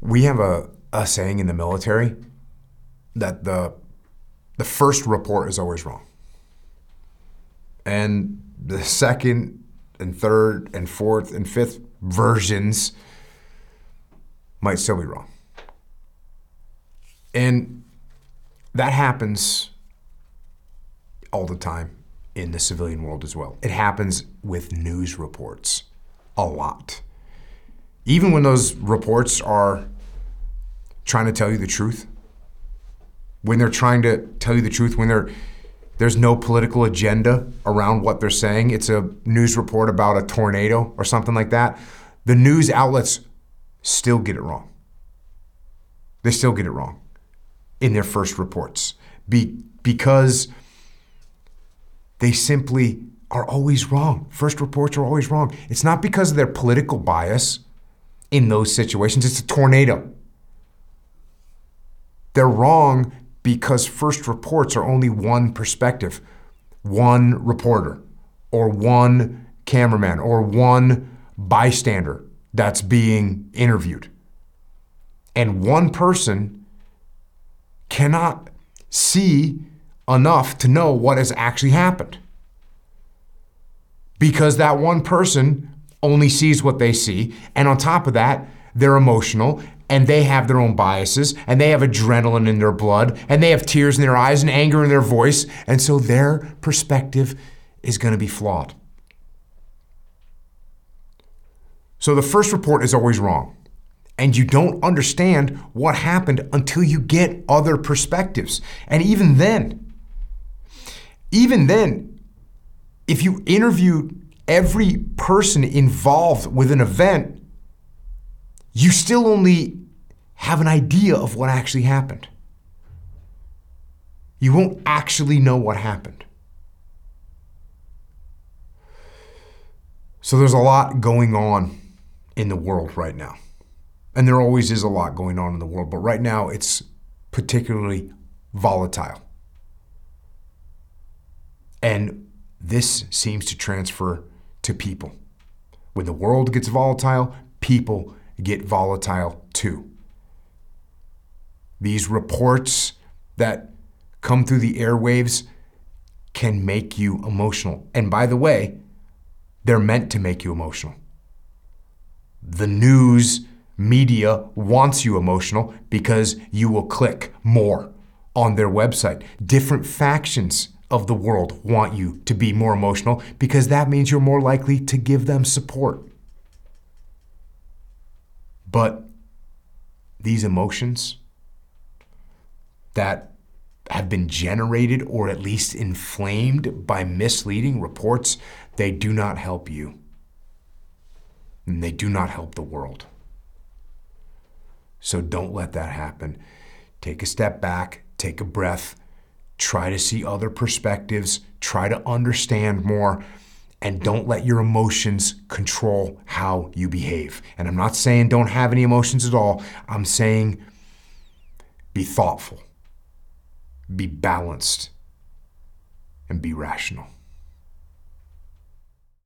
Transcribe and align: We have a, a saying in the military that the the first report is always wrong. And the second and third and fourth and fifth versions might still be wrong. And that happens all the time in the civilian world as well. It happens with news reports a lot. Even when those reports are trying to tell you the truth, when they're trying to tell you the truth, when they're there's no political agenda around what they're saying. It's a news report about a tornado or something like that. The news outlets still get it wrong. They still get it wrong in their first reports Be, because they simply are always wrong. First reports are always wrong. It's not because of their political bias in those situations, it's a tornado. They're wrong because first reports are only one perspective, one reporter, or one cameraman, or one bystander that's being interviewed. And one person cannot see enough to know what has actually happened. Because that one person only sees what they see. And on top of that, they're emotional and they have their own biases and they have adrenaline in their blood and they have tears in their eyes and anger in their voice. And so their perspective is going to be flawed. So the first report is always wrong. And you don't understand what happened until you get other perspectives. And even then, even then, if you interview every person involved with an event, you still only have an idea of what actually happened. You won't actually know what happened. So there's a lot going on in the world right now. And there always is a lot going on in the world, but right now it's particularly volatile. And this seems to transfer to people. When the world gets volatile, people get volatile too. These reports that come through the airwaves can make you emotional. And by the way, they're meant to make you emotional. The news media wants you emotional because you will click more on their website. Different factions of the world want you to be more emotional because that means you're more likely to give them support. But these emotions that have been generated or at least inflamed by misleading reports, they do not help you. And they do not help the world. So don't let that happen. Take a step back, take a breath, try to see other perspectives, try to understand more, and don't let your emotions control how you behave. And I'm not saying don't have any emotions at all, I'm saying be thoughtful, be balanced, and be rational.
We 0.00 0.22
have 0.24 0.38
a, 0.38 0.70
a 0.92 1.06
saying 1.06 1.38
in 1.38 1.46
the 1.46 1.54
military 1.54 2.16
that 3.14 3.44
the 3.44 3.74
the 4.56 4.64
first 4.64 5.06
report 5.06 5.48
is 5.48 5.58
always 5.58 5.86
wrong. 5.86 6.04
And 7.86 8.42
the 8.62 8.82
second 8.82 9.64
and 10.00 10.16
third 10.16 10.68
and 10.74 10.90
fourth 10.90 11.32
and 11.32 11.48
fifth 11.48 11.78
versions 12.02 12.92
might 14.60 14.78
still 14.78 14.96
be 14.96 15.04
wrong. 15.04 15.30
And 17.32 17.84
that 18.74 18.92
happens 18.92 19.70
all 21.32 21.46
the 21.46 21.56
time 21.56 21.96
in 22.34 22.50
the 22.50 22.58
civilian 22.58 23.02
world 23.02 23.24
as 23.24 23.36
well. 23.36 23.56
It 23.62 23.70
happens 23.70 24.24
with 24.42 24.72
news 24.72 25.18
reports 25.18 25.84
a 26.36 26.44
lot. 26.44 27.02
Even 28.08 28.32
when 28.32 28.42
those 28.42 28.74
reports 28.76 29.40
are 29.42 29.86
trying 31.04 31.26
to 31.26 31.32
tell 31.32 31.50
you 31.50 31.58
the 31.58 31.66
truth, 31.66 32.06
when 33.42 33.58
they're 33.58 33.68
trying 33.68 34.00
to 34.02 34.26
tell 34.40 34.54
you 34.54 34.62
the 34.62 34.70
truth, 34.70 34.96
when 34.96 35.08
they're 35.08 35.28
there's 35.98 36.16
no 36.16 36.36
political 36.36 36.84
agenda 36.84 37.46
around 37.66 38.02
what 38.02 38.20
they're 38.20 38.30
saying. 38.30 38.70
It's 38.70 38.88
a 38.88 39.10
news 39.24 39.56
report 39.56 39.90
about 39.90 40.16
a 40.16 40.24
tornado 40.24 40.94
or 40.96 41.04
something 41.04 41.34
like 41.34 41.50
that. 41.50 41.76
The 42.24 42.36
news 42.36 42.70
outlets 42.70 43.20
still 43.82 44.18
get 44.18 44.36
it 44.36 44.40
wrong. 44.40 44.70
They 46.22 46.30
still 46.30 46.52
get 46.52 46.66
it 46.66 46.70
wrong 46.70 47.00
in 47.80 47.92
their 47.92 48.04
first 48.04 48.38
reports 48.38 48.94
Be, 49.28 49.64
because 49.82 50.48
they 52.20 52.32
simply 52.32 53.02
are 53.30 53.44
always 53.44 53.90
wrong. 53.90 54.28
First 54.30 54.60
reports 54.60 54.96
are 54.96 55.04
always 55.04 55.30
wrong. 55.30 55.54
It's 55.68 55.84
not 55.84 56.00
because 56.00 56.30
of 56.30 56.36
their 56.36 56.46
political 56.46 56.98
bias 56.98 57.58
in 58.30 58.48
those 58.48 58.74
situations, 58.74 59.24
it's 59.24 59.40
a 59.40 59.46
tornado. 59.46 60.12
They're 62.34 62.48
wrong 62.48 63.12
because 63.42 63.86
first 63.86 64.28
reports 64.28 64.76
are 64.76 64.84
only 64.84 65.08
one 65.08 65.52
perspective, 65.52 66.20
one 66.82 67.44
reporter, 67.44 68.00
or 68.50 68.68
one 68.68 69.46
cameraman, 69.64 70.18
or 70.18 70.42
one 70.42 71.16
bystander 71.36 72.24
that's 72.52 72.82
being 72.82 73.50
interviewed. 73.52 74.10
And 75.34 75.62
one 75.64 75.90
person 75.90 76.66
cannot 77.88 78.50
see 78.90 79.60
enough 80.08 80.58
to 80.58 80.68
know 80.68 80.92
what 80.92 81.18
has 81.18 81.32
actually 81.36 81.70
happened. 81.70 82.18
Because 84.18 84.56
that 84.56 84.78
one 84.78 85.02
person 85.02 85.72
only 86.02 86.28
sees 86.28 86.62
what 86.62 86.78
they 86.78 86.92
see. 86.92 87.34
And 87.54 87.68
on 87.68 87.78
top 87.78 88.06
of 88.06 88.12
that, 88.14 88.48
they're 88.74 88.96
emotional 88.96 89.62
and 89.90 90.06
they 90.06 90.24
have 90.24 90.46
their 90.46 90.60
own 90.60 90.76
biases 90.76 91.34
and 91.46 91.60
they 91.60 91.70
have 91.70 91.80
adrenaline 91.80 92.48
in 92.48 92.58
their 92.58 92.72
blood 92.72 93.18
and 93.28 93.42
they 93.42 93.50
have 93.50 93.64
tears 93.64 93.96
in 93.96 94.02
their 94.02 94.16
eyes 94.16 94.42
and 94.42 94.50
anger 94.50 94.84
in 94.84 94.90
their 94.90 95.00
voice. 95.00 95.46
And 95.66 95.80
so 95.80 95.98
their 95.98 96.54
perspective 96.60 97.38
is 97.82 97.98
going 97.98 98.12
to 98.12 98.18
be 98.18 98.28
flawed. 98.28 98.74
So 101.98 102.14
the 102.14 102.22
first 102.22 102.52
report 102.52 102.84
is 102.84 102.94
always 102.94 103.18
wrong. 103.18 103.56
And 104.16 104.36
you 104.36 104.44
don't 104.44 104.82
understand 104.82 105.56
what 105.72 105.94
happened 105.94 106.48
until 106.52 106.82
you 106.82 107.00
get 107.00 107.44
other 107.48 107.76
perspectives. 107.76 108.60
And 108.88 109.02
even 109.02 109.38
then, 109.38 109.92
even 111.30 111.66
then, 111.68 112.18
if 113.06 113.22
you 113.22 113.42
interview 113.46 114.10
every 114.48 115.04
person 115.16 115.62
involved 115.62 116.46
with 116.46 116.72
an 116.72 116.80
event, 116.80 117.40
you 118.72 118.90
still 118.90 119.26
only 119.26 119.78
have 120.34 120.60
an 120.60 120.66
idea 120.66 121.14
of 121.14 121.36
what 121.36 121.50
actually 121.50 121.82
happened. 121.82 122.28
You 124.40 124.54
won't 124.54 124.80
actually 124.86 125.38
know 125.38 125.56
what 125.56 125.76
happened. 125.76 126.24
So 130.20 130.38
there's 130.38 130.52
a 130.52 130.58
lot 130.58 131.00
going 131.00 131.34
on 131.34 131.78
in 132.36 132.48
the 132.48 132.56
world 132.56 132.96
right 132.96 133.16
now. 133.16 133.36
And 134.14 134.26
there 134.26 134.40
always 134.40 134.70
is 134.70 134.82
a 134.82 134.88
lot 134.88 135.14
going 135.14 135.38
on 135.38 135.54
in 135.54 135.58
the 135.58 135.66
world, 135.66 135.90
but 135.90 135.98
right 135.98 136.20
now 136.20 136.48
it's 136.48 136.82
particularly 137.30 138.12
volatile. 138.54 139.22
And 141.82 142.30
this 142.60 143.04
seems 143.10 143.44
to 143.46 143.56
transfer 143.56 144.24
to 144.68 144.74
people. 144.74 145.16
When 145.94 146.04
the 146.04 146.12
world 146.12 146.52
gets 146.52 146.68
volatile, 146.68 147.34
people 147.60 148.14
get 148.42 148.62
volatile 148.62 149.42
too. 149.54 149.90
These 151.80 152.08
reports 152.08 152.92
that 153.38 153.70
come 154.20 154.44
through 154.44 154.58
the 154.58 154.74
airwaves 154.74 155.44
can 156.34 156.66
make 156.66 156.98
you 156.98 157.16
emotional. 157.26 157.88
And 157.94 158.10
by 158.10 158.26
the 158.26 158.36
way, 158.36 158.78
they're 159.64 159.78
meant 159.78 160.12
to 160.12 160.18
make 160.18 160.44
you 160.44 160.52
emotional. 160.52 160.96
The 162.42 162.66
news 162.66 163.46
media 163.78 164.44
wants 164.54 165.06
you 165.06 165.16
emotional 165.16 165.72
because 165.88 166.36
you 166.50 166.68
will 166.68 166.84
click 166.84 167.32
more 167.42 167.90
on 168.36 168.56
their 168.56 168.68
website. 168.68 169.22
Different 169.44 169.86
factions 169.86 170.68
of 170.90 171.06
the 171.06 171.14
world 171.14 171.62
want 171.64 171.94
you 171.94 172.20
to 172.24 172.34
be 172.34 172.52
more 172.52 172.72
emotional 172.72 173.22
because 173.38 173.68
that 173.68 173.88
means 173.88 174.10
you're 174.10 174.20
more 174.20 174.40
likely 174.40 174.80
to 174.80 174.96
give 174.96 175.26
them 175.26 175.44
support. 175.44 176.00
But 178.70 179.04
these 180.20 180.44
emotions 180.44 181.18
that 182.94 183.32
have 183.90 184.08
been 184.08 184.28
generated 184.28 185.02
or 185.06 185.28
at 185.28 185.40
least 185.40 185.74
inflamed 185.74 186.86
by 186.86 187.04
misleading 187.04 187.80
reports, 187.80 188.36
they 188.76 188.90
do 188.90 189.12
not 189.12 189.38
help 189.38 189.70
you. 189.70 189.98
And 191.66 191.82
they 191.82 191.92
do 191.92 192.08
not 192.08 192.30
help 192.30 192.54
the 192.54 192.62
world. 192.62 193.06
So 195.00 195.20
don't 195.20 195.54
let 195.54 195.72
that 195.72 195.92
happen. 195.92 196.38
Take 197.00 197.22
a 197.22 197.26
step 197.26 197.60
back, 197.60 198.02
take 198.16 198.40
a 198.40 198.44
breath, 198.44 198.96
try 199.58 199.90
to 199.90 199.98
see 199.98 200.24
other 200.24 200.48
perspectives, 200.48 201.40
try 201.60 201.88
to 201.88 202.06
understand 202.08 202.84
more, 202.84 203.24
and 203.82 204.00
don't 204.00 204.26
let 204.26 204.44
your 204.44 204.58
emotions 204.58 205.36
control 205.48 206.20
how 206.24 206.70
you 206.74 206.88
behave. 206.88 207.42
And 207.58 207.68
I'm 207.68 207.76
not 207.76 207.94
saying 207.94 208.28
don't 208.28 208.48
have 208.48 208.72
any 208.72 208.82
emotions 208.82 209.26
at 209.26 209.34
all, 209.34 209.62
I'm 209.88 210.04
saying 210.04 210.64
be 211.94 212.04
thoughtful, 212.04 212.62
be 213.94 214.06
balanced, 214.06 214.90
and 216.28 216.40
be 216.40 216.52
rational. 216.52 217.06